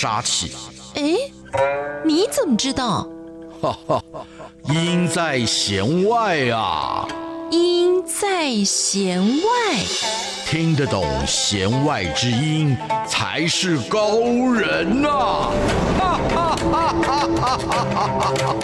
[0.00, 0.52] 杀气。
[0.94, 1.14] 哎，
[2.06, 3.06] 你怎么知道？
[3.60, 4.02] 哈哈，
[4.72, 7.06] 音在弦外啊。
[7.50, 9.76] 音在弦外，
[10.46, 12.74] 听得懂弦外之音
[13.06, 14.20] 才是高
[14.54, 15.50] 人呐！
[15.98, 17.58] 哈哈哈哈哈
[18.38, 18.54] 哈！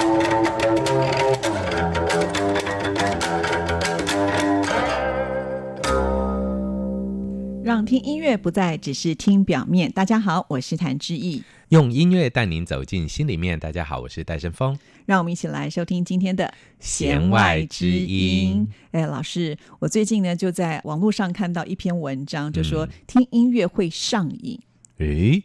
[7.77, 9.93] 让听音乐不再只是听表面。
[9.93, 11.43] 大家好，我是谭志毅。
[11.69, 13.61] 用音乐带您走进心里面。
[13.61, 14.79] 大家好，我是戴胜峰。
[15.05, 18.67] 让我们一起来收听今天的弦外之音。
[18.93, 24.59] 哎，老师，我最近呢就在网络上看到一篇文章，就说听音乐会上瘾。
[24.97, 25.43] 哎。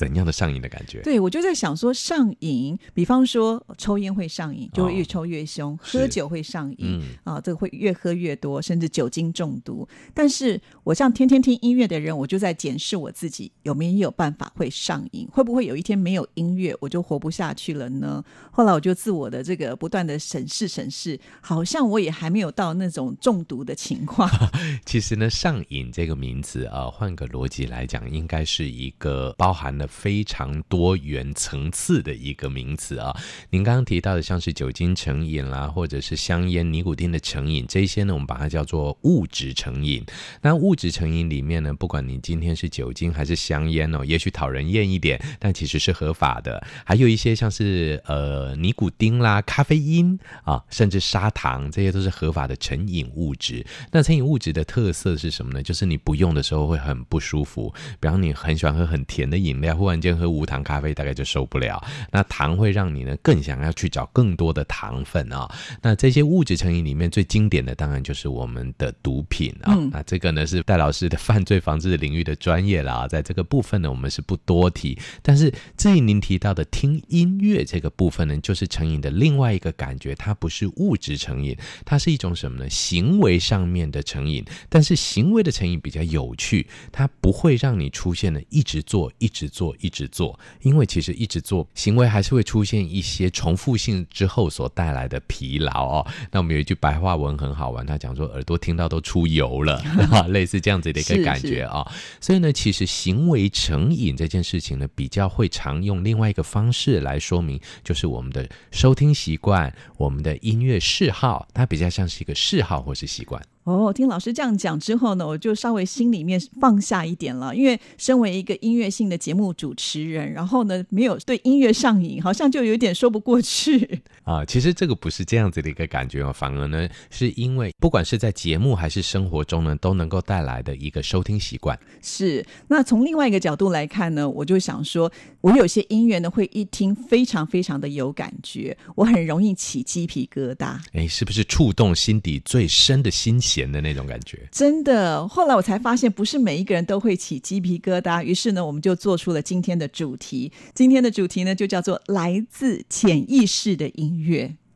[0.00, 1.02] 怎样的上瘾的感觉？
[1.02, 9.86] 对，我就在想说上瘾，比方说抽烟会上瘾，就会越抽越凶；哦、喝酒会上瘾，嗯、啊，这个会越喝越多，甚至酒精中毒。
[10.14, 18.24] 但是我像天天听音乐的人，我就在检视我自己有没有办法会上瘾，会不会有一天没有音乐我就活不下去了呢？
[18.50, 24.26] 后来我就自我的这个不断的审视审视，好像我也还没有到那种中毒的情况。
[24.86, 29.86] 其实呢，上瘾这个名词啊，换个逻辑来讲，应该是一个包含了。
[29.90, 33.14] 非常多元层次的一个名词啊！
[33.50, 40.02] 您刚刚提到的，像是酒精成瘾啦，或者是香烟、尼古丁的成瘾，这些呢，我们把它叫做物质成瘾。
[40.40, 46.64] 那物质成瘾里面呢，不管你今天是酒精还是香烟哦，也许讨人厌一点，但其实是合法的。
[46.84, 53.66] 还有一些像是呃尼古丁啦、咖啡因啊，甚至砂糖，这些都是合法的成瘾物质。
[53.90, 55.62] 那成瘾物质的特色是什么呢？
[55.62, 61.82] 就是你不用的时候会很不舒服，比方你很喜欢喝很甜的饮料，突然间喝无糖咖啡，大概就受不了。
[62.10, 65.50] 那糖会让你呢更想要去找更多的糖分啊、哦。
[65.80, 69.76] 那这些物质成瘾里面最经典的，当然就是我们的毒品啊、哦。
[69.78, 73.08] 嗯、那这个呢是戴老师的犯罪防治领域的专业了啊。
[73.08, 74.98] 在这个部分呢，我们是不多提。
[75.22, 81.56] 但是至于您提到的听音乐这个部分呢，就是成瘾的另外一个感觉，它不是物质成瘾，
[81.86, 82.68] 它是一种什么呢？
[82.68, 84.44] 行为上面的成瘾。
[84.68, 89.59] 但是行为的成瘾比较有趣，它不会让你出现了一直做，一直做。
[89.80, 96.06] 一直做，因为其实一直做行为还是会出现一些重复性之后所带来的疲劳哦。
[96.30, 99.82] 那我们有一句白话文很好玩，他讲说耳朵听到都出油了，
[100.28, 101.92] 类似这样子的一个感觉啊、哦。
[102.20, 113.42] 所以呢，其实行为成瘾这件事情呢，比较会常用另外一个方式来说明，就是我们的收听习惯，我们的音乐嗜好，它比较像是一个嗜好或是习惯。
[113.64, 117.54] 哦，听老师这样讲之后呢，我就稍微心里面放下一点了。
[117.54, 124.00] 因为身为一个音乐性的节目主持人，然后呢，没有对音乐上瘾，好像就有点说不过去
[124.32, 124.44] 啊。
[124.44, 131.78] 其实这个不是这样子的一个感觉哦，反而呢，是因为不管是在节目还是生活中呢，都能够带来的一个收听习惯。
[132.02, 132.44] 是。
[132.68, 135.10] 那从另外一个角度来看呢，我就想说，
[135.40, 140.76] 我有些音乐呢，会一听非常非常的有感觉，我很容易起鸡皮疙瘩。
[140.92, 143.70] 哎，是不是触动心底最深的心弦？
[143.70, 145.28] 的那种感觉，真的。
[145.28, 148.20] 后来我才发现，不是每一个人都会起鸡皮疙瘩。
[148.20, 150.50] 于是呢，我们就做出了今天的主题。
[150.74, 154.19] 今天的主题呢，就叫做“来自潜意识的音乐”。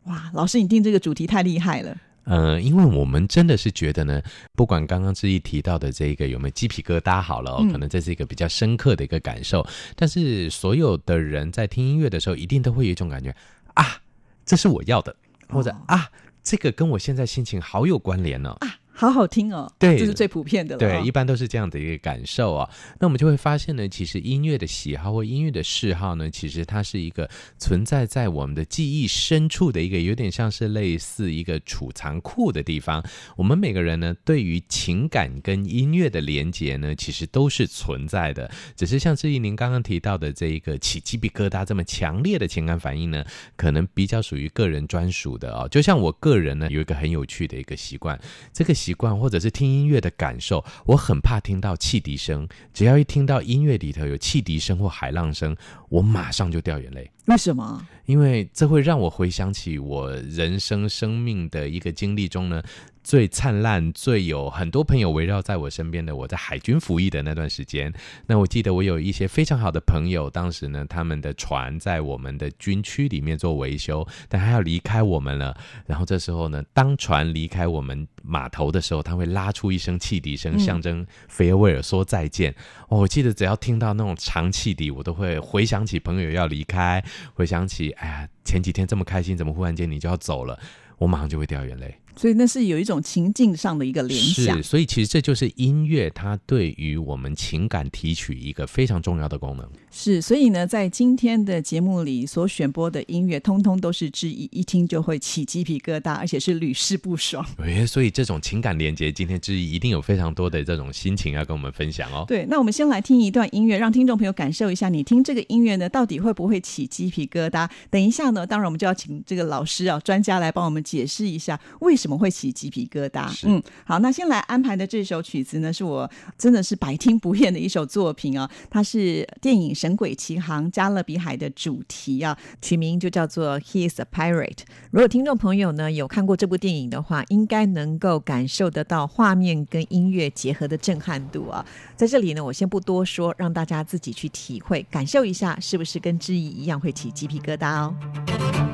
[0.05, 1.97] 哇，老师，你定这个主题太厉害了。
[2.25, 4.23] 呃，因为我们真的是觉得呢，
[4.55, 9.61] 不管刚刚志毅提到的这个有没有鸡皮疙瘩，好了，哦，可能这是一个比较深刻的一个感受。
[9.61, 13.35] 嗯，但是所有的人在听音乐的时候，一定都会有一种感觉
[13.75, 14.01] 啊，
[14.47, 15.15] 这是我要的，
[15.49, 16.11] 或者，哦，啊。
[16.43, 18.57] 这个跟我现在心情好有关联呢、哦。
[18.61, 20.79] 啊好好听哦，对，这是最普遍的了。
[20.79, 22.71] 对，一般都是这样的一个感受啊。
[23.01, 27.29] 那我们就会发现呢，其实音乐的喜好或音乐的嗜好呢，其实它是一个
[27.59, 33.05] 存在在我们的记忆深处的一个，有点像是类似一个储藏库的地方。
[33.37, 38.49] 我们每个人呢，对于情感跟音乐的连接呢，其实都是存在的。
[38.77, 43.25] 只是像志毅您刚刚提到的这一个起鸡皮疙瘩这么强烈的情感反应呢，
[43.57, 45.67] 可能比较属于个人专属的啊。
[45.67, 48.17] 就像我个人呢，有一个很有趣的一个习惯，
[48.53, 48.73] 这个。
[48.85, 52.47] 习惯或者是听音乐的感受，我很怕听到汽笛声。
[52.75, 55.57] 只要一听到音乐里头有汽笛声或海浪声，
[55.89, 57.11] 我马上就掉眼泪。
[57.27, 57.87] 为什么？
[58.05, 62.63] 因为这会让我回想起我人生生命的一个经历中呢。
[63.05, 67.93] 最灿烂、最有很多朋友围绕在我身边的，我在海军服役的那段时间。
[68.27, 75.55] 那我记得我有一些非常好的朋友，当时呢，他们的船在我们的军区里面做维修，但他要离开我们了。
[75.87, 82.51] 然后这时候呢，当船离开我们码头的时候，他会拉出一声汽笛声，象征菲尔威尔说再见。
[82.53, 82.57] 嗯。
[82.89, 87.05] 哦，我记得只要听到那种长汽笛，我都会回想起朋友要离开，
[87.35, 90.59] 回想起哎呀，前几天这么开心，怎么忽然间你就要走了？
[90.97, 91.95] 我马上就会掉眼泪。
[92.17, 94.57] 所以那是有一种情境上的一个联想。
[94.57, 99.69] 是，所以其实这就是音乐它对于我们情感提取一个非常重要的功能。
[99.97, 107.47] 是，所以呢，在今天的节目里所选播的音乐，通通都是之一，一听就会起鸡皮疙瘩，而且是屡试不爽。
[107.59, 112.25] 哎，所以这种情感连接，今天之一一定有非常多的这种心情要跟我们分享哦。
[112.27, 117.71] 对，那我们先来听一段音乐，让听众朋友感受一下，你听这个音乐呢，到底会不会起鸡皮疙瘩？
[117.89, 123.33] 等一下呢，当然我们就要请这个老师啊，专家来帮我们解释一下为什么会起鸡皮疙瘩。
[123.45, 134.55] 嗯，好，那先来安排的这首曲子呢，是我真的是百听不厌的一首作品啊，它是电影《神鬼奇航：加勒比海》的主题啊，取名就叫做《He is a Pirate》。
[134.91, 141.63] 如果听众朋友呢有看过这部电影的话，应该能够感受得到画面跟音乐结合的震撼度啊。
[141.97, 148.74] 在这里呢，我先不多说，让大家自己去体会、感受一下，是不是跟之一一样会起鸡皮疙瘩哦。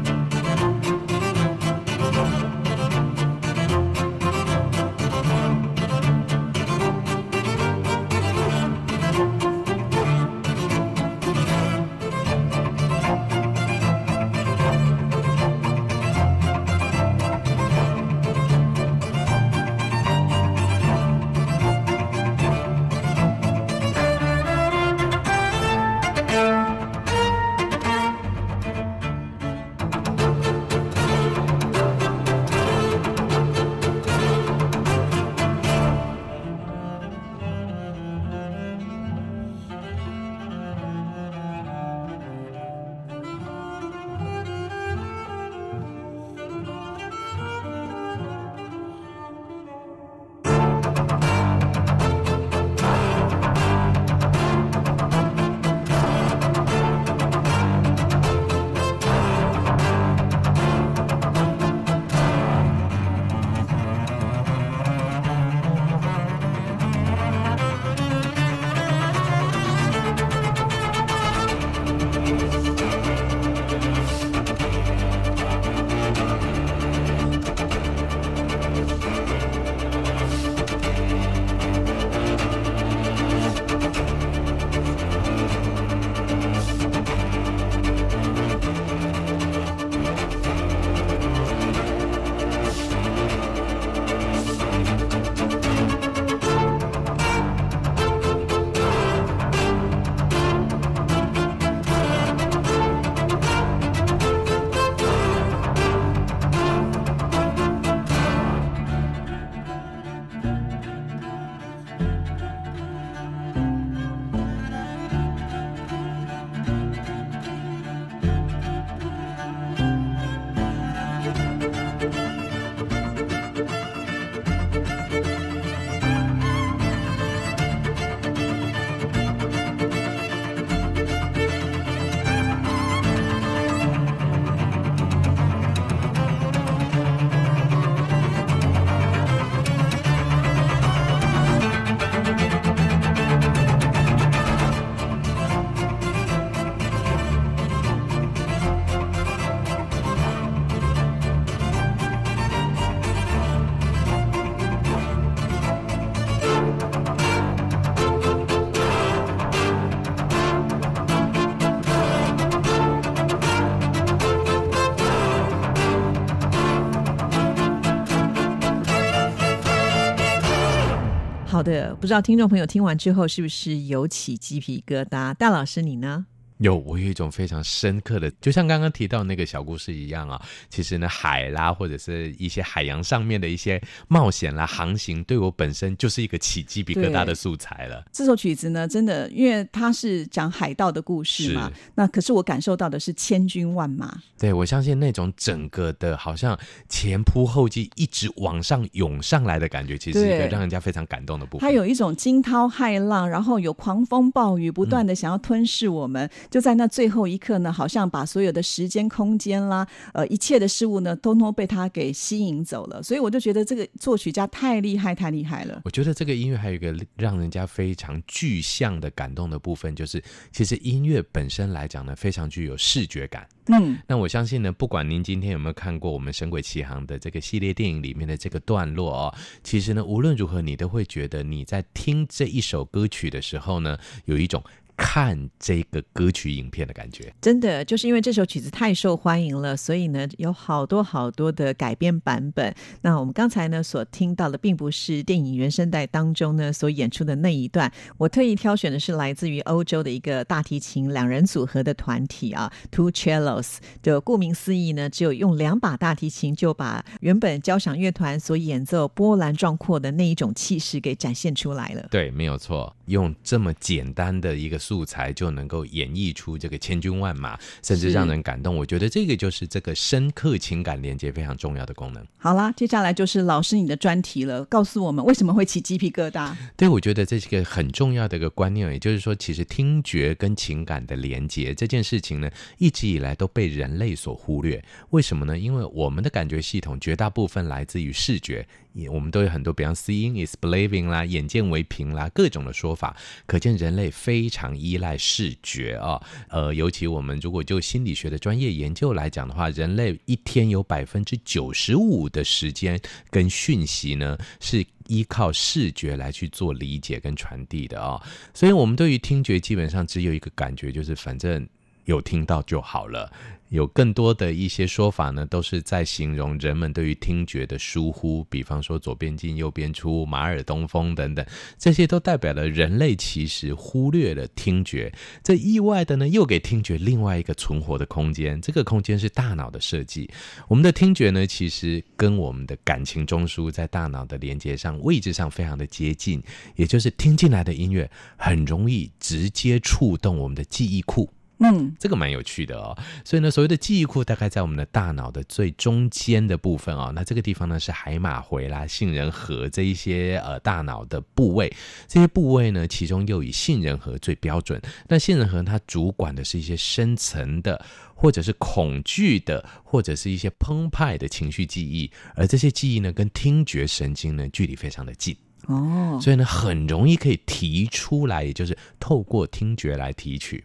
[171.61, 175.35] 好的，不知道听众朋友听完之后是不是有起鸡皮疙瘩？
[175.35, 176.25] 戴老师你呢？
[176.61, 180.40] 有，我有一种非常深刻的，就像刚刚提到那个小故事一样啊。
[180.69, 188.05] 其实呢，海啦，或者是一些海洋上面的一些冒险啦、航行，对我本身就是一个起鸡皮疙瘩的素材了。
[188.12, 194.21] 这首曲子呢，真的，因为它是讲海盗的故事嘛，那可是我感受到的是千军万马。
[194.38, 196.59] 对，我相信那种整个的，好像
[196.90, 201.67] 前仆后继，一直往上涌上来的感觉，其实是一个让人家非常感动的部分。
[201.67, 206.26] 它有一种惊涛骇浪，然后有狂风暴雨，不断的想要吞噬我们。
[206.26, 213.02] 嗯就在那最后一刻呢，好像把所有的时间、空间啦，呃，一切的事物呢，通通被他给吸引走了。
[213.02, 215.83] 所以我就觉得这个作曲家太厉害，太厉害了。
[215.85, 223.49] 我觉得这个音乐还有一个让人家非常具象的感动的部分，就是其实音乐本身来讲呢，非常具有视觉感。
[223.66, 234.61] 嗯，那我相信呢，不管您今天有没有看过我们《神鬼奇航》的这个系列电影里面的这个段落哦，其实呢，无论如何，你都会觉得你在听这一首歌曲的时候呢，有一种。
[235.02, 237.33] 看这个歌曲影片的感觉。
[237.40, 242.73] 真的就是因为这首曲子太受欢迎了，所以呢有好多好多的改编版本。
[243.00, 247.90] 那我们刚才呢所听到的，并不是电影原声带当中呢所演出的那一段。
[248.19, 253.78] 我特意挑选的是来自于欧洲的一个大提琴两人组合的团体啊，Two Cellos。
[254.02, 262.07] 就顾名思义呢，只有用两把大提琴就把原本交响乐团所演奏波澜壮阔的那一种气势给展现出来了。
[262.11, 264.78] 对，没有错，用这么简单的一个。
[264.90, 268.76] 素材就能够演绎出这个千军万马，甚至让人感动。
[268.76, 272.26] 我觉得这个就是这个深刻情感连接非常重要的功能。
[272.38, 276.52] 好啦，接下来就是老师你的专题了，告诉我们为什么会起鸡皮疙瘩？
[276.76, 284.82] 对，我觉得这是一个很重要的一个观念，也就是说，其实听觉跟情感的连接这件事情呢，一直以来都被人类所忽略。
[285.11, 285.56] 为什么呢？
[285.56, 288.66] 因为我们的感觉系统绝大部分来自于视觉。
[288.92, 293.16] 也，我们都有很多，比方 seeing is believing 啦，眼见为凭啦，各种的说法，
[293.47, 308.20] 可见人类非常依赖视觉啊、呃，尤其我们如果就心理学的专业研究来讲的话，人类一天有百分之九十五的时间跟讯息呢，是依靠视觉来去做理解跟传递的啊、
[308.54, 311.66] 所以，我们对于听觉基本上只有一个感觉，就是反正
[312.11, 313.33] 有听到就好了。
[313.71, 321.47] 有更多的一些说法呢，都是在形容人们对于听觉的疏忽，比方说左边进右边出、马耳东风等等，
[321.79, 325.12] 这些都代表了人类其实忽略了听觉。
[325.45, 328.61] 这意外的呢，又给听觉另外一个存活的空间。
[328.61, 330.29] 这个空间是大脑的设计。
[330.67, 336.43] 我们的听觉呢，其实跟我们的感情中枢在大脑的连接上位置上非常的接近，
[336.75, 341.31] 也就是听进来的音乐很容易直接触动我们的记忆库。
[341.62, 342.97] 嗯，这个蛮有趣的哦。
[343.23, 347.12] 所以呢，所谓的记忆库大概在我们的大脑的最中间的部分哦。
[347.14, 351.71] 那这个地方呢，是海马回啦、杏仁核这一些呃大脑的部位。
[352.09, 354.81] 这些部位呢，其中又以杏仁核最标准。
[355.07, 362.11] 那杏仁核它主管的是一些深层的，或者是恐惧的，或者是一些澎湃的情绪记忆。
[362.35, 365.37] 而这些记忆呢，跟听觉神经呢距离非常的近
[365.67, 366.19] 哦。
[366.23, 370.64] 所以呢，很容易可以提出来，也就是透过听觉来提取。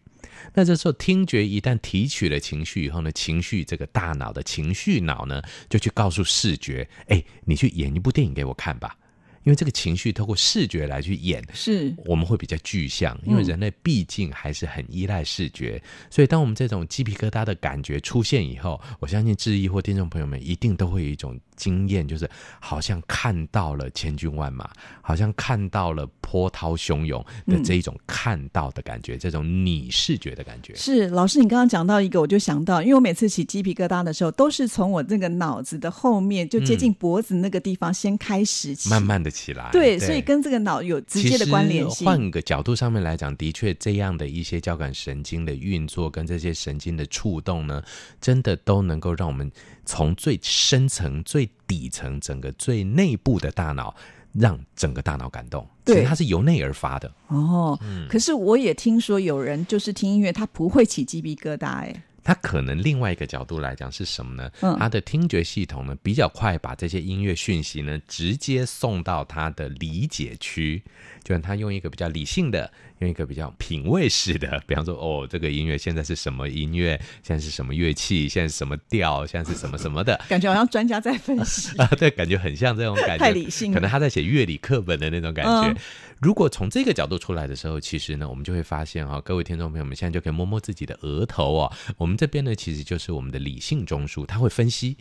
[0.53, 8.97] 那这时候，听觉一旦提取了情绪以后呢，情绪这个大脑的情绪脑呢，就去告诉视觉，哎，你去演一部电影给我看吧。
[9.45, 13.17] 因为这个情绪透过视觉来去演，是我们会比较具象。
[13.23, 22.27] 因为人类毕竟还是很依赖视觉，嗯、所以当我们这种鸡皮疙瘩的感觉出现以后，我相信质疑或听众朋友们一定都会有一种经验，就是
[22.59, 24.67] 好像看到了千军万马，
[25.01, 30.73] 好像看到了波涛汹涌的这一种看到的感觉，嗯、这种拟视觉的感觉。
[30.73, 39.34] 是老师，你刚刚讲到一个，我就想到，因为我每次起鸡皮疙瘩的时候，都是从我这个脑子的后面，就接近脖子那个地方先开始起，嗯、慢慢的。
[39.35, 42.07] 起来，对，对，所以跟这个脑有直接的关联性。
[42.07, 47.83] 换个角度上面来讲，的确这样的一些交感神经的运作跟这些神经的触动呢，
[48.21, 49.51] 真的都能够让我们
[49.83, 53.93] 从最深层、最底层、整个最内部的大脑，
[54.31, 55.67] 让整个大脑感动。
[55.83, 57.13] 对，它是由内而发的。
[57.27, 62.03] 哦，嗯，可是我也听说有人就是听音乐，他不会起鸡皮疙瘩，哎。
[62.25, 64.51] 他可能另外一个角度来讲是什么呢？
[64.61, 70.81] 嗯，他的听觉系统呢，比较快把这些音乐讯息呢直接送到他的理解区，
[71.23, 76.99] 就让他用一个比较理性的，用一个比较品味式的，比方说哦，这个音乐现在是什么音乐？
[77.23, 78.29] 现在是什么乐器？
[78.29, 79.25] 现在是什么调？
[79.25, 80.19] 现在是什么什么的？
[80.29, 85.69] 感觉好像专家在分析 啊，对，感觉很像这种感觉，太理性，可能他在写乐理课本的那种感觉。
[85.69, 85.75] 嗯
[86.21, 91.71] 如果从这个角度出来的时候，其实呢，我们就会发现哈，各位听众朋友们，现在就可以摸摸自己的额头哦。
[91.97, 94.95] 我们这边呢，其实就是我们的理性中枢，它会分析。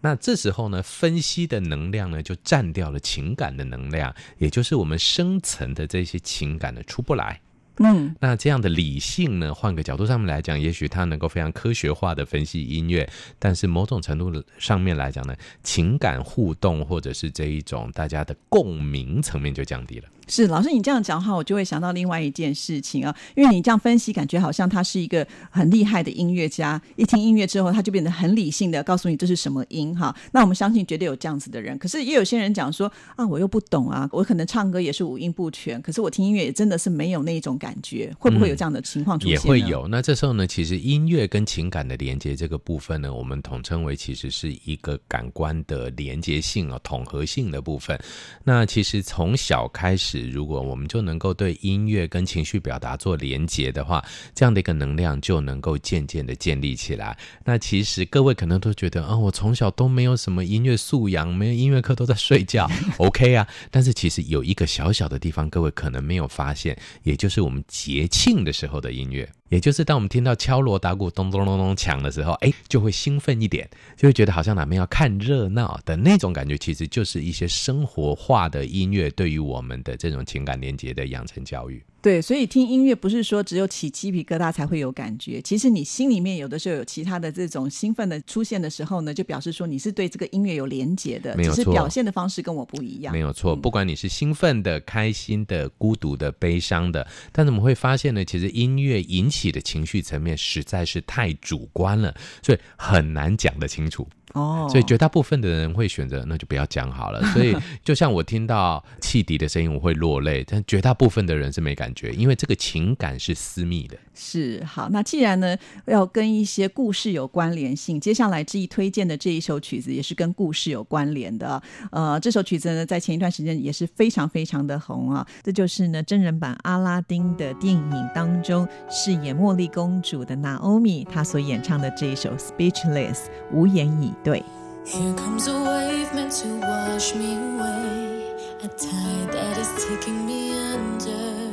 [0.00, 7.40] 那这时候呢，分析的能量呢，就占掉了情感的能量，也就是我们深层的这些情感呢，出不来。
[7.82, 20.08] 嗯，那这样的理性呢，换个角度上面来讲，也许它能够非常科学化的分析音乐，但是某种程度上面来讲呢，情感互动或者是这一种大家的共鸣层面就降低了。
[20.30, 30.14] 是老师，你这样讲话，我就会想到另外一件事情啊，因为你这样分析，感觉好像他是一个很厉害的音乐家，一听音乐之后，他就变得很理性的告诉你这是什么音哈。
[30.30, 39.32] 那我们相信绝对有这样子的人，可是也有些人讲说啊，我又不懂啊，我可能唱歌也是五音不全，可是我听音乐也真的是没有那一种感觉，会不会有这样的情况出现？
[39.32, 39.88] 也会有。
[39.88, 47.98] 那这时候呢，其实音乐跟情感的连接这个部分呢，我们统称为其实是一个感官的连接性啊，统合性的部分。
[48.44, 50.19] 那其实从小开始。
[50.28, 57.16] 如果我们就能够对音乐跟情绪表达做连接的话，这样的一个能量就能够渐渐的建立起来。
[57.44, 63.46] 那其实各位可能都觉得啊、我从小都没有什么音乐素养，没有音乐课都在睡觉，OK 啊。
[63.70, 69.28] 但是其实有一个小小的地方，各位可能没有发现，也就是我们节庆的时候的音乐。
[69.50, 81.82] 也就是当我们听到敲锣打鼓、咚咚咚咚响的时候，哎，就会兴奋一点，就会觉得好像哪边要看热闹的那种感觉，其实就是一些生活化的音乐对于我们的这种情感连接的养成教育。
[82.02, 93.12] 对，所以听音乐不是说只有起鸡皮疙瘩才会有感觉，其实你心里面有的时候有其他的这种兴奋的出现的时候呢，就表示说你是对这个音乐有连结的，没有错，只是表现的方式跟我不一样。
[93.12, 104.08] 没有错，不管你是兴奋的、开心的、孤独的、悲伤的，但是我们会发现呢，其实音乐引起的情绪层面实在是太主观了，所以很难讲得清楚。
[104.34, 107.22] 哦，所以绝大部分的人会选择那就不要讲好了。
[107.32, 113.96] 所以 就像我听到汽笛的声音，我会落泪，但绝大部分的人是没感觉，因为这个情感是私密的。
[114.14, 115.56] 是好，那既然呢
[115.86, 121.60] 要跟一些故事有关联性，接下来志毅推荐的这一首曲子也是跟故事有关联的。
[121.90, 125.26] 呃，这首曲子呢在前一段时间也是非常非常的红啊。
[125.42, 133.20] 这就是呢真人版阿拉丁的电影当中饰演茉莉公主的 Naomi 她所演唱的这一首 Speechless
[133.52, 134.44] 无言以对。
[134.84, 138.34] Here comes a wave meant to wash me away,
[138.64, 141.50] a tide that is taking me under,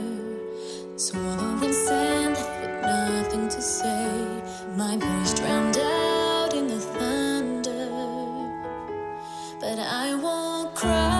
[0.96, 4.10] swallowing sand with nothing to say,
[4.76, 7.90] my voice drowned out in the thunder,
[9.60, 11.17] but I won't cry.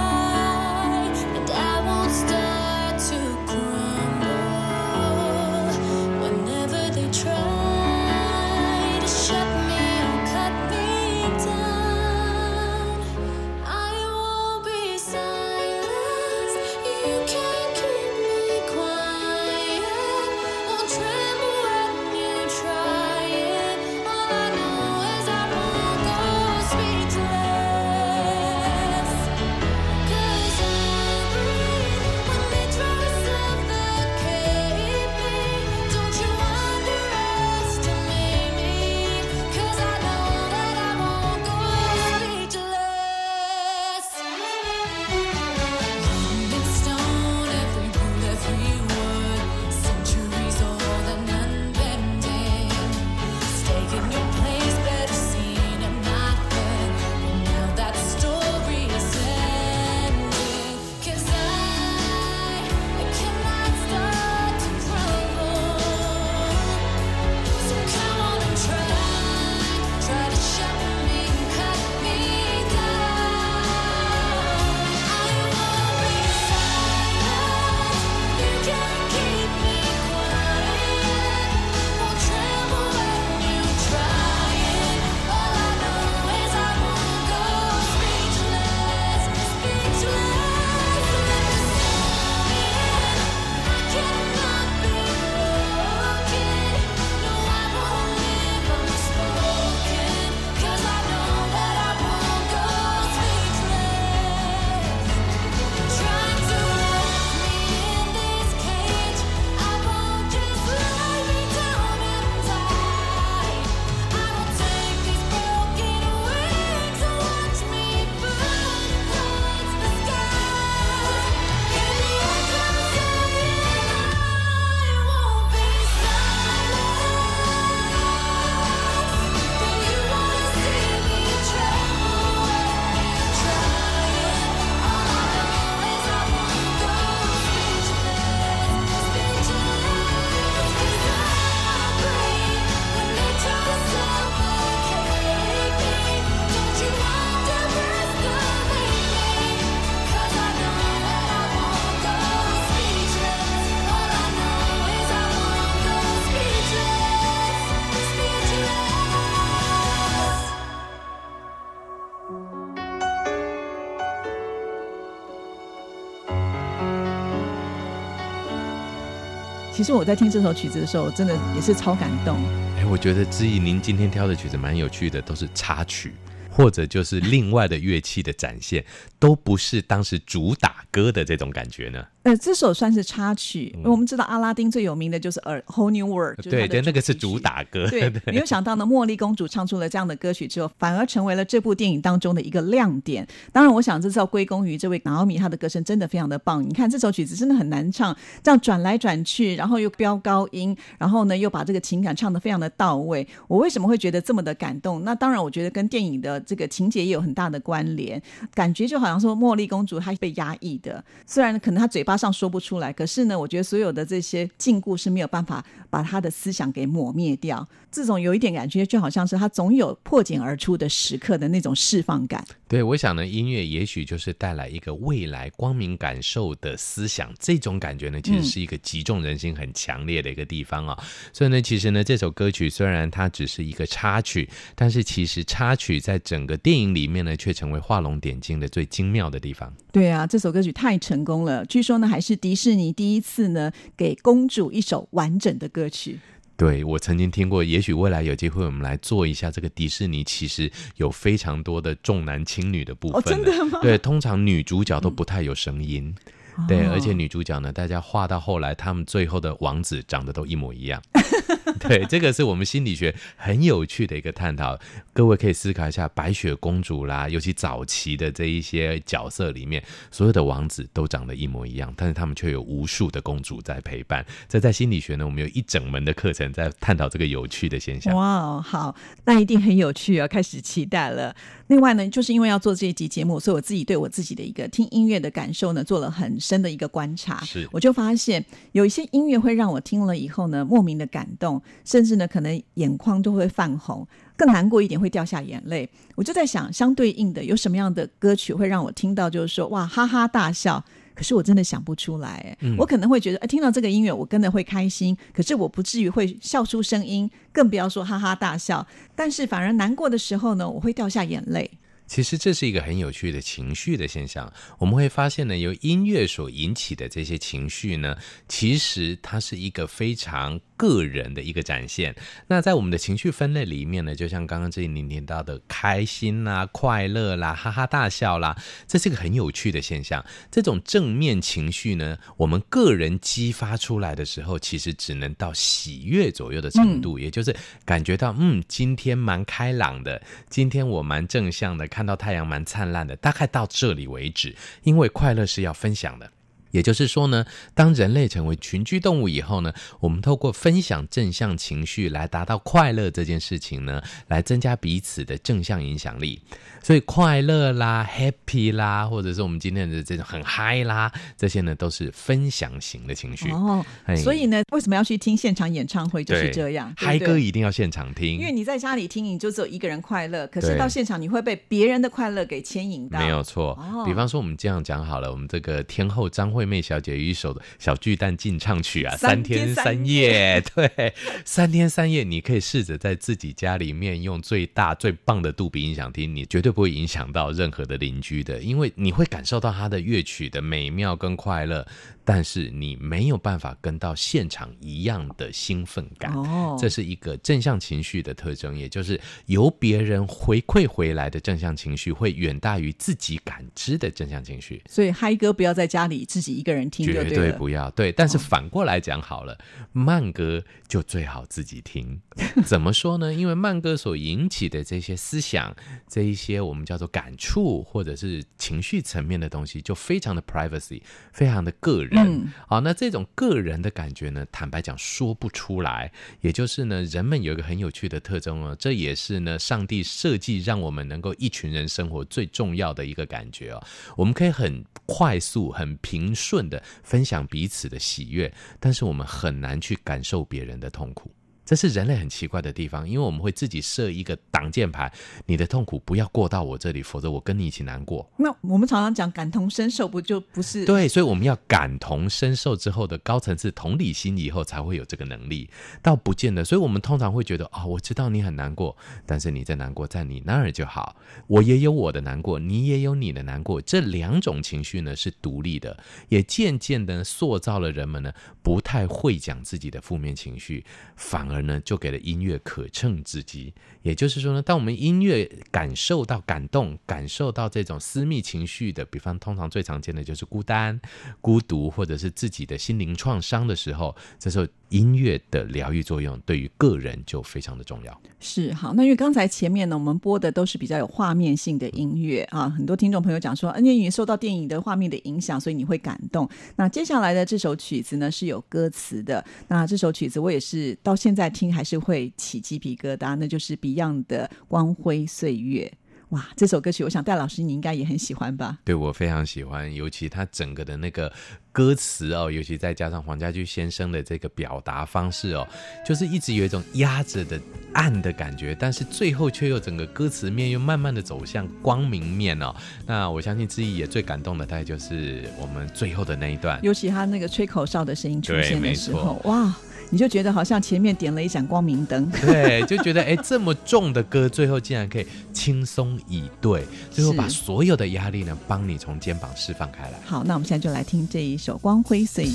[169.88, 172.36] 是我在听这首曲子的时候，真的也是超感动。
[172.76, 176.12] 哎，我觉得志毅您今天挑的曲子蛮有趣的，都是插曲。
[176.52, 178.84] 或者就是另外的乐器的展现，
[179.20, 182.04] 都不是当时主打歌的这种感觉呢？
[182.24, 183.74] 呃，这首算是插曲。
[183.78, 187.88] 嗯、我们知道阿拉丁最有名的就是《A Whole New World》，对对，那个是主打歌。
[187.90, 193.26] 对，没有想到呢，茉莉公主唱出了这样的歌曲之后，反而成为了这部电影当中的一个亮点。
[193.54, 196.62] 当然，我想这是要归功于这位娜奥米，她的歌声真的非常的棒。
[196.68, 203.26] 你看这首曲子真的很难唱，这样转来转去，然后又飙高音，然后呢又把这个情感唱得非常的到位。
[203.48, 205.06] 我为什么会觉得这么的感动？
[205.06, 208.22] 那当然，我觉得跟电影的这个情节也有很大的关联。
[208.54, 212.92] 感觉就好像说茉莉公主她被压抑的，虽然可能她嘴巴上说不出来。
[212.94, 217.68] 可是呢，我觉得所有的这些禁锢是没有办法把她的思想给抹灭掉。
[217.92, 222.46] 这种有一点感觉，就好像是她总有破茧而出的时刻的那种释放感。
[222.68, 227.34] 对，我想呢，音乐也许就是带来一个未来光明感受的思想。
[227.40, 230.98] 这种感觉呢，其实是一个击中人心很强烈的一个地方啊、哦。
[231.02, 239.72] 嗯、所以呢，其实呢，这首歌曲虽然它只是一个插曲，但是其实插曲在整个电影里面呢，却成为画龙点睛的最精妙的地方。
[239.92, 241.64] 对啊，这首歌曲太成功了。
[241.66, 242.92] 据说呢，还是迪士尼。
[242.92, 246.20] 第一次呢，给公主一首完整的歌曲。
[246.56, 253.20] 对，我曾经听过，也许未来有机会，我们来做一下这个迪士尼，其实有非常多的重男轻女的部分。
[253.20, 253.80] 哦，真的吗？
[253.84, 256.16] 对，通常女主角都不太有声音。
[256.58, 261.00] 嗯、对，而且女主角呢，大家画到后来，他们最后的王子长得都一模一样。
[261.80, 264.80] 对，这个是我们心理学很有趣的一个探讨。
[265.18, 274.24] 各位可以思考一下，白雪公主啦，尤其早期的这一些角色里面，所有的王子都长得一模一样，但是他们却有无数的公主在陪伴。
[274.48, 278.16] 这在心理学呢，我们有一整门的课程在探讨这个有趣的现象。
[278.16, 281.36] 哇，好，那一定很有趣啊，开始期待了。
[281.70, 287.44] 另外呢，就是因为要做这一集节目，所以我自己对我自己的一个听音乐的感受呢，做了很深的一个观察。
[287.44, 291.60] 是，我就发现有一些音乐会让我听了以后呢，莫名的感动。
[291.84, 295.90] 甚至呢，可能眼眶都会泛红，更难过一点会掉下眼泪。
[296.16, 300.82] 我就在想，相对应的有什么样的歌曲会让我听到，就是说哇哈哈大笑？
[301.16, 302.56] 可是我真的想不出来。
[302.62, 305.18] 嗯，我可能会觉得，哎，听到这个音乐，我真的会开心。
[305.34, 308.86] 可是我不至于会笑出声音，更不要说哈哈大笑。
[309.16, 311.70] 但是反而难过的时候呢，我会掉下眼泪。
[312.08, 314.52] 其实这是一个很有趣的情绪的现象。
[314.80, 318.16] 我们会发现呢，由音乐所引起的这些情绪呢，
[318.48, 322.16] 其实它是一个非常个人的一个展现。
[322.48, 328.56] 那在我们的情绪分类里面呢，就像刚刚这里您提到的开心啦、快乐啦、哈哈大笑啦，
[328.88, 330.24] 这是一个很有趣的现象。
[330.50, 341.86] 这种正面情绪呢，我们个人激发出来的时候，其实只能到喜悦左右的程度，嗯、也就是感觉到嗯，今天蛮开朗的，今天我蛮正向的。
[341.98, 346.32] 看到太阳蛮灿烂的，大概到这里为止，因为快乐是要分享的。
[346.72, 356.42] 也就是说呢，当人类成为群居动物以后呢，我们透过分享正向情绪来达到快乐这件事情呢，来增加彼此的正向影响力。
[356.84, 363.50] 所以快乐啦、happy 啦，或者是我们今天的这种很嗨啦，这些呢都是分享型的情绪。
[363.52, 366.24] 哦，所以呢，为什么要去听现场演唱会？
[366.24, 373.20] 就是这样，嗨歌一定要现场听，因为你在家里听，你就只有一个人快乐，可是到现场你会被别人的快乐给牵引到。
[373.20, 373.72] 没有错。
[373.82, 381.14] 哦、比方说，我们这样讲好了，我们这个天后张惠妹小姐有一首的小巨蛋进唱曲啊，三天三夜， 对，
[381.46, 391.88] 三天三夜，你可以试着在自己家里面用最大最棒的杜比音响听，你绝对不会影响到任何的邻居的，因为你会感受到它的乐曲的美妙跟快乐。
[392.30, 404.84] 但是你没有办法跟到现场一样的兴奋感，哦，这是一个正向情绪的特征，也就是由别人回馈回来的正向情绪会远大于自己感知的正向情绪。
[404.90, 407.90] 所以嗨歌不要在家里自己一个人听对，绝对不要。
[407.92, 412.20] 对，但是反过来讲好了，哦，慢歌就最好自己听。
[412.66, 413.34] 怎么说呢？
[413.34, 415.74] 因为慢歌所引起的这些思想，
[416.10, 422.17] 这一些我们叫做感触或者是情绪层面的东西，就非常的 privacy，非常的个人。
[422.26, 426.12] 嗯，好，那这种个人的感觉呢，坦白讲说不出来。
[426.42, 433.84] 也就是呢，人们有一个很有趣的特征哦，这也是呢，上帝设计让我们能够一群人生活最重要的一个感觉哦。
[434.16, 441.32] 我们可以很快速、很平顺的分享彼此的喜悦，但是我们很难去感受别人的痛苦。
[441.68, 445.12] 这是人类很奇怪的地方，因为我们会自己设一个挡箭牌，
[445.46, 448.26] 你的痛苦不要过到我这里，否则我跟你一起难过。
[448.38, 450.86] 那我们常常讲感同身受，不就不是？
[450.86, 455.70] 对，所以我们要感同身受之后的高层次同理心，以后才会有这个能力。
[456.02, 461.18] 倒不见得，所以我们通常会觉得啊、哦，我知道你很难过，但是你在难过，在你那儿就好。
[461.48, 468.32] 我也有我的难过，你也有你的难过，这两种情绪呢是独立的，也渐渐的塑造了人们呢
[468.64, 470.86] 不太会讲自己的负面情绪，
[471.18, 471.57] 反而。
[471.58, 473.74] 而呢，就给了音乐可乘之机。
[474.04, 481.00] 也就是说呢，当我们音乐感受到感动，感受到这种私密情绪的，比方通常最常见的就是孤单、
[481.42, 488.22] 孤独，或者是自己的心灵创伤的时候，这时候音乐的疗愈作用对于个人就非常的重要。
[488.40, 496.48] 是好，那因为刚才前面呢，我们播的都是比较有画面性的音乐啊，很多听众朋友讲说，因为你受到电影的画面的影响，所以你会感动。
[496.76, 505.92] 那接下来的这首曲子呢是有歌词的，那这首曲子我也是到现在听还是会起鸡皮疙瘩，那就是 Beyond 的光辉岁月，
[506.30, 506.46] 哇！
[506.58, 508.78] 这首歌曲，我想戴老师你应该也很喜欢吧？
[508.84, 511.32] 对，我非常喜欢，尤其他整个的那个
[511.72, 515.66] 歌词哦，尤其再加上黄家驹先生的这个表达方式哦，
[516.06, 517.58] 就是一直有一种压着的
[517.94, 522.76] 暗的感觉，但是最后却又整个歌词面又慢慢的走向光明面哦。
[523.06, 529.74] 那我相信之意也最感动的，大概就是我们最后的那一段，尤其他那个吹口哨的声音出现的时候，哇！
[530.10, 540.14] 你就觉得好像前面点了一盏光明灯， 对，就觉得哎，这么重的歌，最后竟然可以轻松以对，最后把所有的压力呢，帮你从肩膀释放开来。
[540.26, 542.50] 好，那我们现在就来听这一首《光辉岁月》。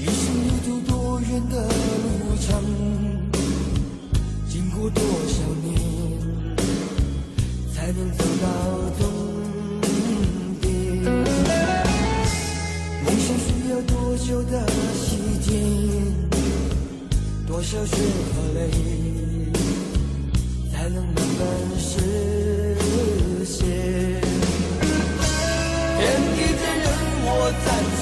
[0.00, 2.64] 一生一途多远的路程，
[4.48, 5.76] 经过多少年，
[7.74, 8.46] 才能走到
[8.98, 9.02] 终
[10.62, 11.04] 点？
[13.04, 15.87] 梦想需要多久的时间？
[17.58, 18.70] 多少血和泪，
[20.70, 21.42] 才能慢慢
[21.76, 21.98] 实
[23.44, 23.66] 现？
[25.98, 26.00] 天
[26.36, 26.86] 地间，任
[27.24, 27.28] 我
[27.64, 27.66] 展
[27.98, 28.00] 翅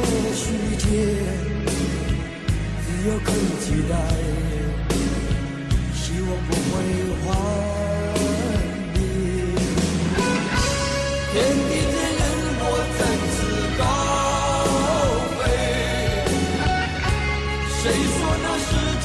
[0.00, 0.44] 的世
[0.78, 0.86] 界，
[2.84, 3.92] 自由可以期待，
[5.94, 6.72] 希望不会
[7.24, 7.26] 幻
[8.94, 8.96] 灭。
[11.32, 11.34] 天
[11.68, 12.22] 地间任
[12.60, 12.62] 我
[12.98, 13.00] 展
[13.34, 13.36] 翅
[13.78, 13.82] 高
[15.38, 15.42] 飞，
[17.82, 17.82] 谁
[18.14, 18.68] 说那是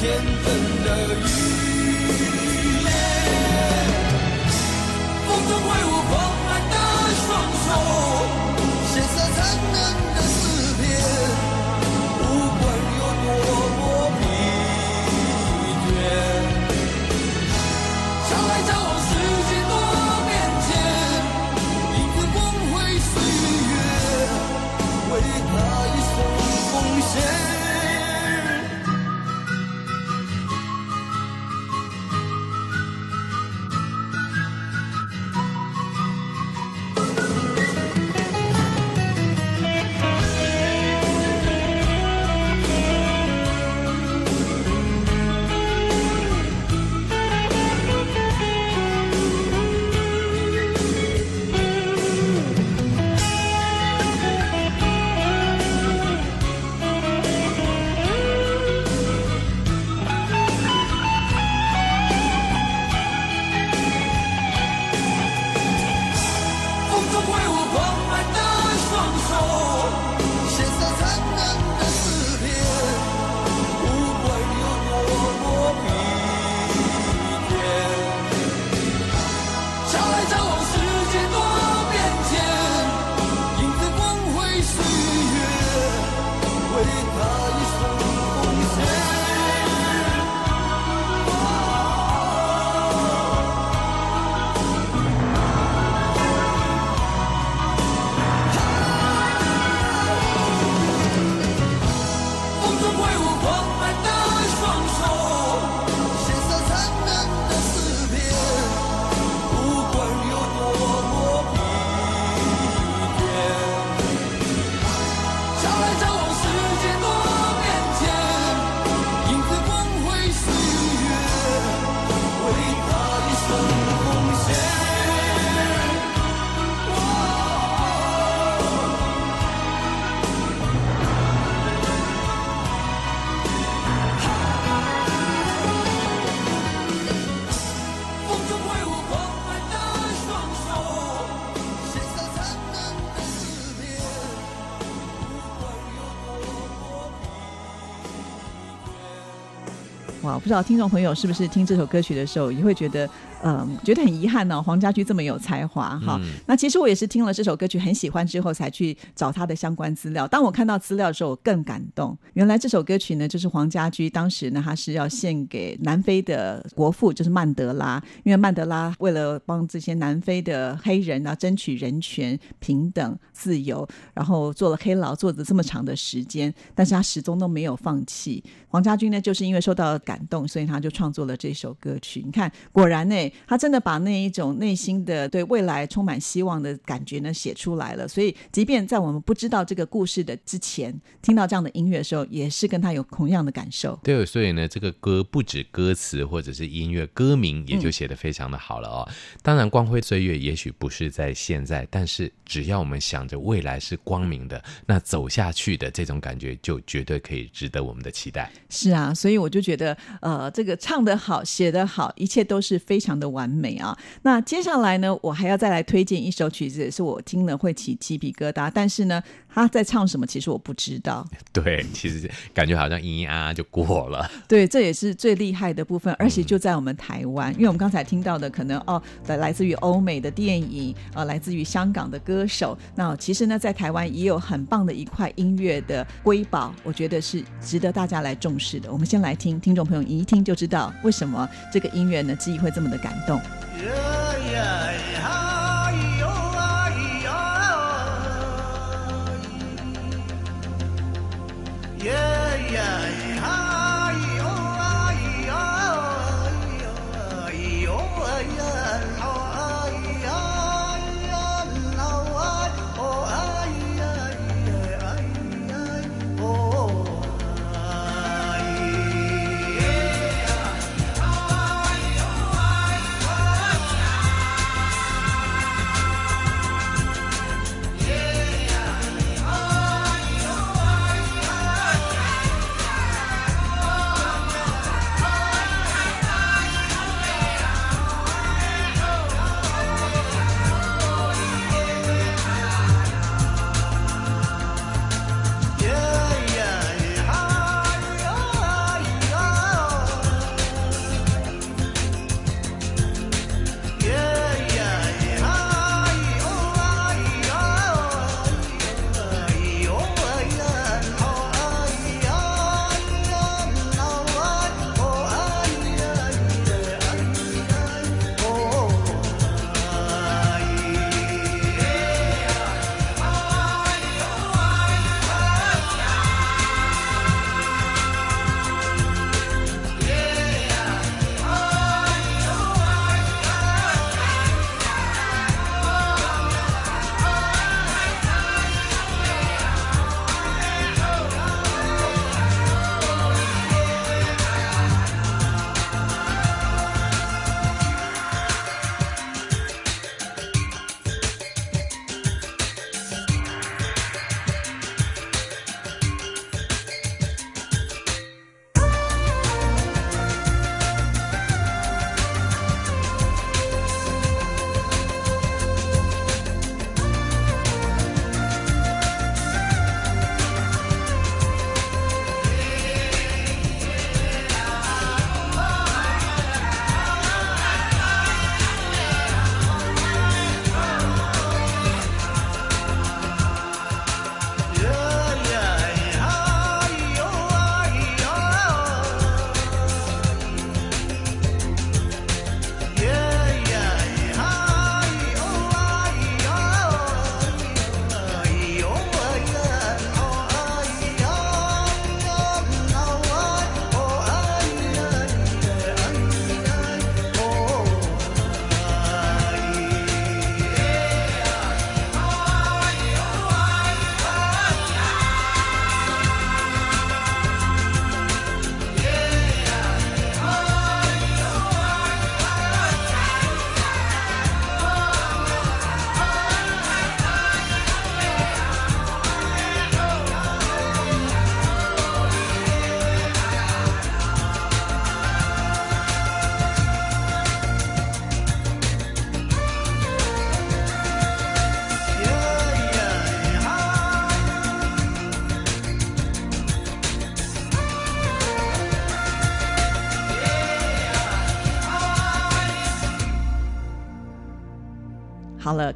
[150.20, 153.08] 不知道听众朋友是不是听这首歌曲的时候也会觉得，
[153.42, 154.62] 嗯，觉得很遗憾呢、哦？
[154.62, 156.18] 黄家驹这么有才华哈。
[156.22, 160.26] 嗯、那其实我也是听了这首歌曲很喜欢之后，才去找他的相关资料。
[160.28, 162.16] 当我看到资料的时候，我更感动。
[162.34, 168.02] 原来这首歌曲呢，就是黄家驹当时呢，他是要献给南非的国父，就是曼德拉。
[168.24, 178.42] 因为曼德拉为了帮这些南非的黑人啊争取人权、平等、自由，然后做了黑牢，做了这么长的时间，但是他始终都没有放弃。
[178.68, 182.22] 黄家驹呢，就是因为受到感动，所以他就创作了这首歌曲。
[182.24, 188.08] 你看，果然呢，他真的把那一种内心的对未来充满希望的感觉呢写出来了。
[188.08, 193.98] 所以，即便在我们不知道这个故事的之前，听到这样的音乐的时候，也是跟他有同样的感受。
[194.02, 199.06] 对，所以呢，这个歌不止歌词或者是音乐，歌名也就写得非常的好了哦。
[199.08, 208.50] 嗯、当然，光辉岁月也许不是在现在，但是只要我们想着未来是光明的，那走下去的这种感觉就绝对可以值得我们的期待。
[208.68, 209.89] 是啊，所以我就觉得，
[210.20, 213.96] 呃，这个唱得好，写得好，一切都是非常的完美啊。
[214.22, 221.26] 那接下来呢，我还要再来推荐一首曲子，也是我听了会起鸡皮疙瘩，但是呢，他在唱什么，其实我不知道。
[221.52, 224.30] 对，其实感觉好像咿咿啊啊就过了。
[224.48, 232.76] 对，这也是最厉害的部分，而且就在我们台湾，嗯、因为我们刚才听到的可能哦，来来自于欧美的电影，呃，来自于香港的歌手。
[232.94, 238.90] 那其实呢，在台湾也有很棒的一块音乐的瑰宝，我觉得是值得大家来重视的。
[238.92, 243.40] 我们先来听，听众朋友一听就知道为什么这个音乐呢，记忆会这么的感动。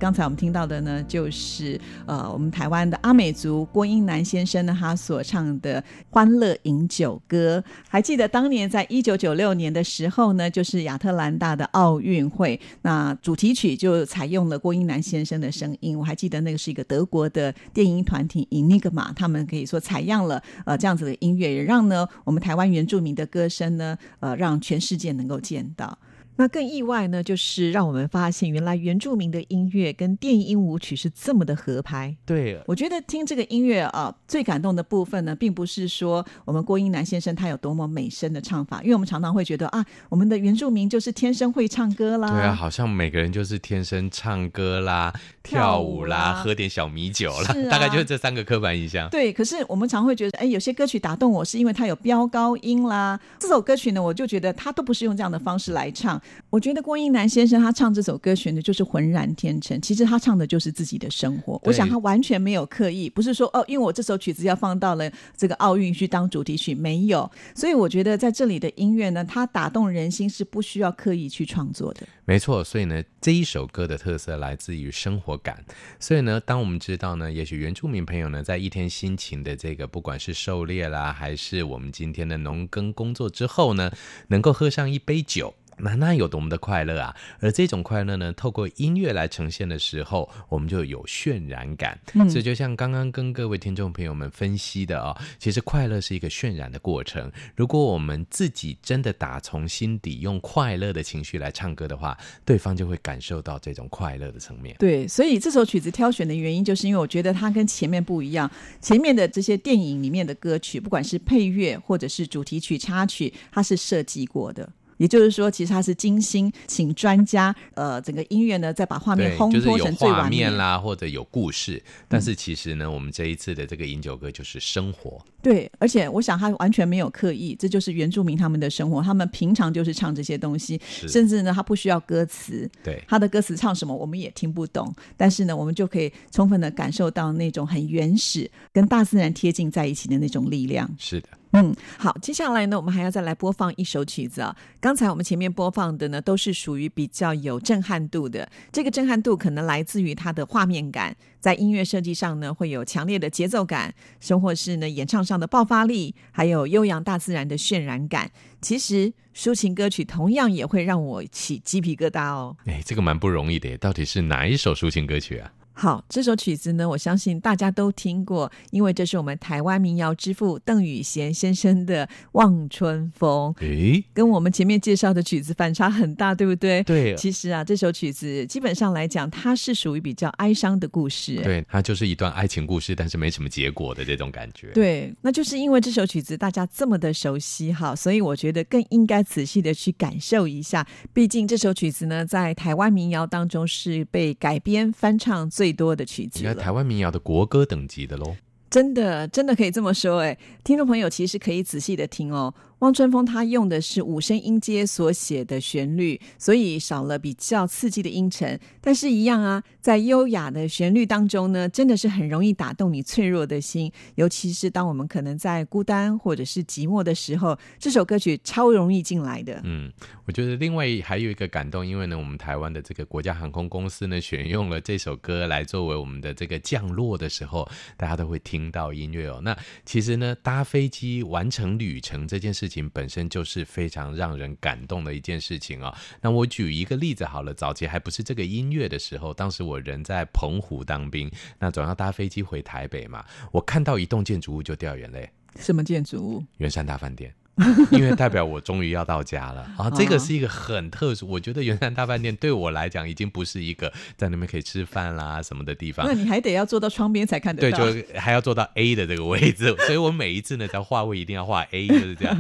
[0.05, 5.81] 刚才我们听到的呢，就是呃，我们台湾的阿美族郭英男先生呢，他所唱的
[6.11, 7.59] 《欢乐饮酒歌》。
[7.89, 15.99] 还记得当年在一九九六年的时候呢，就是亚特兰大的奥运会，那主题曲就采用了郭英男先生的声音。
[15.99, 25.99] 我还记得那个是一个德国的电音团体 Enigma，他们可以说采样了呃这样子的音乐，也让呢我们台湾原住民的歌声呢，呃，让全世界能够见到。
[26.37, 32.16] 那更意外呢，就是让我们发现，原来原住民的音乐跟电音舞曲是这么的合拍。
[32.26, 42.30] 对，我觉得听这个音乐啊，最感动的部分呢，并不是说我们郭英男先生他有多么美声的唱法，因为我们常常会觉得啊，我们的原住民就是天生会唱歌啦。
[42.30, 45.12] 对啊，好像每个人就是天生唱歌啦、
[45.43, 49.09] 跳舞啦、舞啦喝点小米酒啦，啊、大概就是这三个刻板印象。
[49.11, 53.20] 对，可是我们常会觉得，哎，有些歌曲打动我是因为它有飙高音啦。
[53.39, 56.20] 这首歌曲呢，我就觉得他都不是用这样的方式来唱。
[56.51, 59.81] 我觉得郭英男先生他唱这首歌选的，就是浑然天成。
[59.81, 61.61] 其实他唱的就是自己的生活。
[61.64, 67.31] 我想他完全没有刻意，不是说哦，因为我这首曲子要放到了这个奥运去当主题曲，没有。
[67.55, 72.07] 所以我觉得在这里的音乐呢，它打动人心是不需要刻意去创作的。
[72.25, 75.62] 没错，所以呢，这一首歌的特色来自于生活感。
[76.01, 83.91] 所以呢，当我们知道呢，也许原住民朋友呢，在一天辛勤的这个不管是狩猎啦，还是我们今天的农耕工作之后呢，
[84.29, 85.55] 能够喝上一杯酒。
[85.79, 87.14] 那那有多么的快乐啊！
[87.41, 91.99] 而这种快乐呢，透过音乐来呈现的时候，我们就有渲染感。
[92.14, 97.31] 嗯，所以就像刚刚跟各位听众朋友们分析的啊、哦，其实快乐是一个渲染的过程。
[97.57, 104.77] 如果我们自己真的打从心底用快乐的情绪来唱歌的话，对方就会感受到这种快乐的层面。
[104.79, 108.51] 对，所以这首曲子挑选的原因，就是因为我觉得它跟前面不一样。
[108.81, 114.70] 前面的这些电影里面的歌曲，不管是配乐或者是主题曲、插曲，它是设计过的。
[114.97, 121.82] 也就是说，其实他是精心请专家，呃，整个音乐呢，再把画面烘托成最完美，啦，或者有故事。
[122.09, 125.24] 但是其实呢，嗯、我们这一次的这个饮酒歌就是生活。
[125.42, 132.70] 对，而且我想他完全没有刻意，这就是原住民他们的生活，他们平常就是唱这些东西，甚至呢，他不需要歌词。
[132.82, 140.90] 对，他的歌词唱什么我们也听不懂，但是呢，我们就可以充分的感受到那种很原始、跟大自然贴近在一起的那种力量。
[140.99, 141.28] 是的。
[141.55, 144.57] 嗯，好，接下来呢，我们还要再来播放一首曲子啊。
[144.81, 148.51] 刚才我们前面播放的呢，都是属于比较有震撼度的。
[148.73, 158.33] 这个震撼度可能来自于它的画面感，在音乐设计上呢，会有强烈的节奏感，甚或是呢演唱上的爆发力，还有悠扬大自然的渲染感。
[158.61, 162.57] 其实抒情歌曲同样也会让我起鸡皮疙瘩哦。
[162.65, 165.53] 哎，这个蛮不容易的，到底是哪一首抒情歌曲啊？
[165.77, 173.53] 好，这首曲子呢，我相信大家都听过，因为这是我们台湾民谣之父邓雨贤先生的《望春风》。
[173.61, 176.83] 诶，跟我们前面介绍的曲子反差很大，对不对？
[176.85, 177.14] 对。
[177.16, 181.37] 其实啊，这首曲子基本上来讲，它是属于比较哀伤的故事。
[181.43, 184.68] 对，它就是一段爱情故事，但是没什么结果的这种感觉。
[184.68, 190.87] 对，那就是因为这首曲子大家这么的熟悉哈，所以我觉得更应该仔细的去感受一下。
[191.12, 198.37] 毕竟这首曲子呢，在台湾民谣当中是被改编翻唱最最多的曲子，台湾民谣的国歌等级的喽。
[198.75, 202.53] 真的，真的可以这么说哎，听众朋友其实可以仔细的听哦。
[202.81, 213.91] 汪春风，他用的是五声音阶所写的旋律，所以少了比较刺激的音程，但是一样啊，在优雅的旋律当中呢，真的是很容易打动你脆弱的心。
[214.16, 219.59] 尤其是当我们可能在孤单或者是寂寞的时候，这首歌曲超容易进来的。
[219.62, 219.91] 嗯，
[220.27, 227.66] 我觉得另外还有一个感动，因为呢，我们台湾的这个国家航空公司呢，选用了这首歌来作为我们的这个降落的时候，
[227.97, 229.41] 大家都会听到音乐哦。
[229.43, 232.85] 那其实呢，搭飞机完成旅程这件事情。
[232.91, 235.95] 本身就是非常让人感动的一件事情啊、哦。
[236.21, 243.25] 那我举一个例子好了，早期还不是这个音乐的时候，当时我人在澎湖当兵，那总要搭飞机回台北嘛。
[243.51, 245.29] 我看到一栋建筑物就掉眼泪。
[245.57, 246.45] 什么建筑物？
[246.59, 247.35] 圆山大饭店。
[247.93, 249.89] 因为代表我终于要到家了啊！
[249.91, 256.05] 这个是一个很特殊，我觉得圆山大饭店对我来讲已经不是一个在那边可以吃饭啦什么的地方。
[256.07, 257.79] 那你还得要坐到窗边才看得到。
[257.79, 262.37] 对，就还要坐到 A 的这个位置，所以我每一次呢，在画位一定要画 A， 就是这样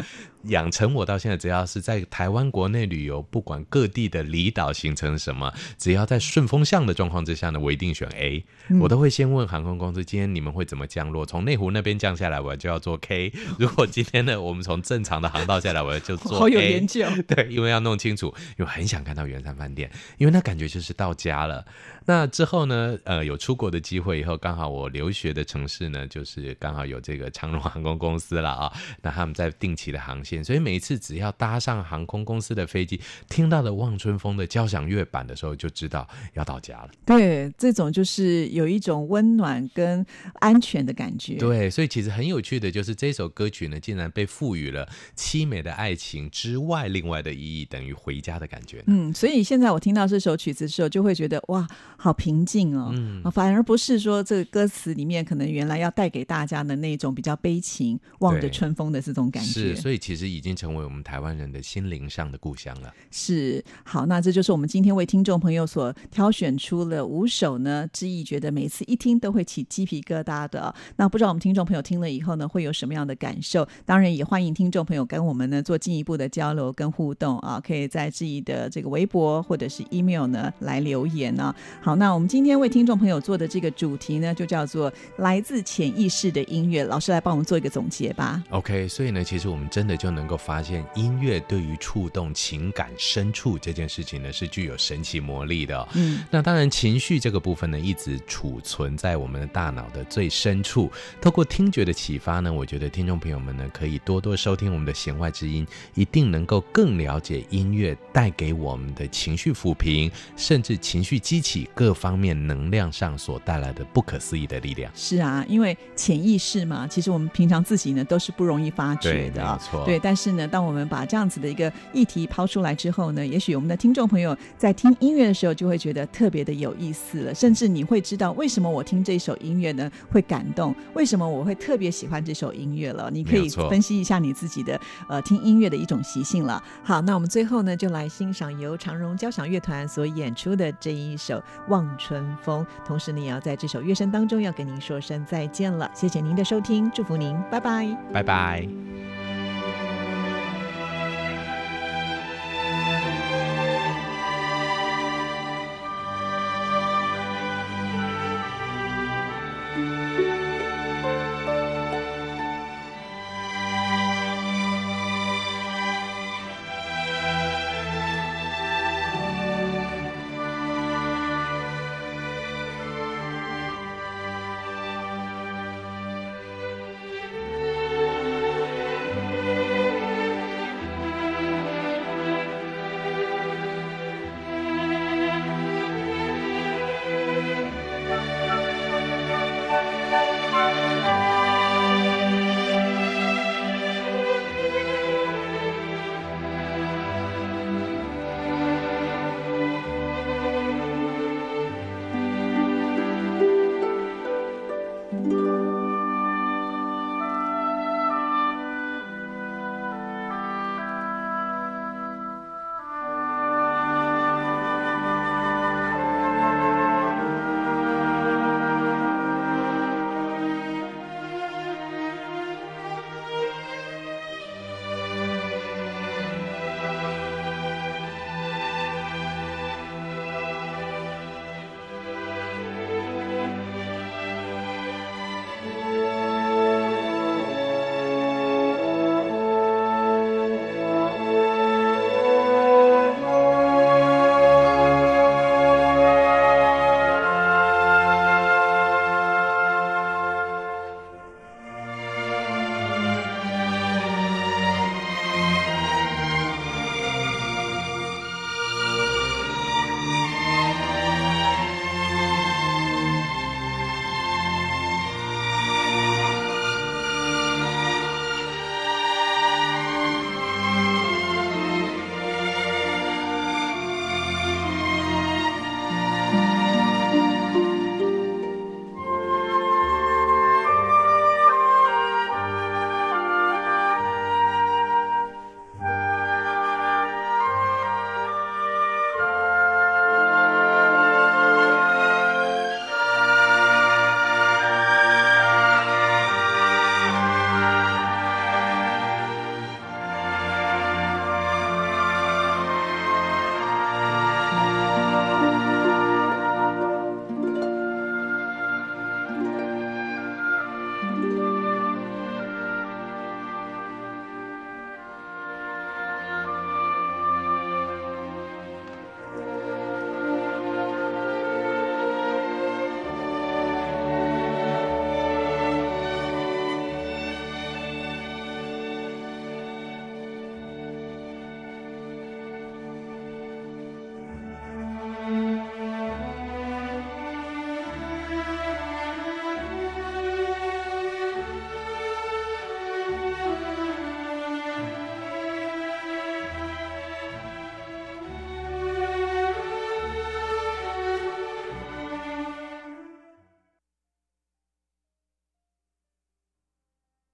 [0.46, 8.44] 养成我到现在，只要是在台湾国内旅游，不管各地的离岛行程什么，只要在顺风向的状况之下呢，我一定选 A。
[8.80, 11.24] 我都会先问航空公司，今天你们会怎么降落？
[11.24, 13.32] 从内湖那边降下来，我就要坐 K。
[13.58, 16.38] 如果今天呢，我们从正长的航道下来，我就坐。
[16.40, 17.06] 好有研究。
[17.28, 21.64] 对，因为要弄清楚，因为很想看到圆山饭店，因为那感觉就是到家了。
[22.06, 28.72] 那之后呢，呃，有出国的机会以后，刚好我留学的城市呢，就是刚好有这个长荣航空公司了啊。
[29.02, 36.90] 那他们在定期的航线，所以每一次只要搭上航空公司的飞机，听到的《望春风》的交响乐版的时候，就知道要到家了。
[37.06, 40.04] 对，这种就是有一种温暖跟
[40.40, 41.36] 安全的感觉。
[41.36, 44.86] 对，所以其实很有趣的就是这首歌曲呢，竟然被赋予了
[45.16, 48.82] 凄美的爱情之外另外的意义，等于回家的感觉。
[48.86, 51.66] 嗯，所以现在我听到这首曲子的时候，就会觉得哇。
[51.96, 59.74] 好平静哦，嗯，反而不是说这个歌词里面可能原来要带给大家的那种比较悲情、望着春风的这种感觉。
[59.74, 62.92] 是，所以其实已经成为我们台湾人的心灵上的故乡了。
[63.10, 70.74] 是，好，那这就是我们今天为听众朋友所挑选出了五首呢，之毅觉得每次一听都会起鸡皮疙瘩的。
[70.96, 73.66] 那不知道我们听众朋友听了以后呢，会有什么样的感受？
[73.86, 81.54] 当然也欢迎听众朋友跟我们呢做进一步的交流跟互动啊，可以在自己的这个微博或者是 email 呢来留言呢。
[81.80, 86.84] 好，那我们今天为听众朋友做的这个主题呢，就叫做来自潜意识的音乐。
[86.84, 88.42] 老师来帮我们做一个总结吧。
[88.50, 95.88] OK，所以呢，其实我们真的就能够发现，音乐对于触动情感深处这件事情呢，是具有神奇魔力的哦。
[95.94, 100.90] 嗯，那当然，情绪这个部分呢，一直储存在我们的大脑的最深处。
[101.20, 111.68] 透过听觉的启发呢，我觉得听众朋友们呢，可以多多收听我们的弦外之音，一定能够更了解音乐带给我们的情绪抚平，甚至情绪激起。
[111.74, 114.90] 各方面能量上所带来的不可思议的力量。
[114.94, 119.84] 是啊，因为潜意识嘛，其实我们平常自己呢都是不容易发觉的，没错。
[119.84, 133.10] 对，但是呢，当我们把这样子的一个议题抛出来之后呢，也许我们的听众朋友在听音乐的时候就会觉得特别的有意思了，甚至你会知道为什么我听这首音乐呢会感动，为什么我会特别喜欢这首音乐了。
[133.12, 136.60] 你可以分析一下你自己的呃听音乐的一种习性了。
[136.82, 141.40] 好，那我们最后呢就来欣赏由长荣交响乐团所演出的这一首。
[141.68, 145.90] 望春风，同时呢，也要在这首乐声当中要跟您说声再见了。
[145.94, 149.23] 谢谢您的收听，祝福您，拜拜，拜拜。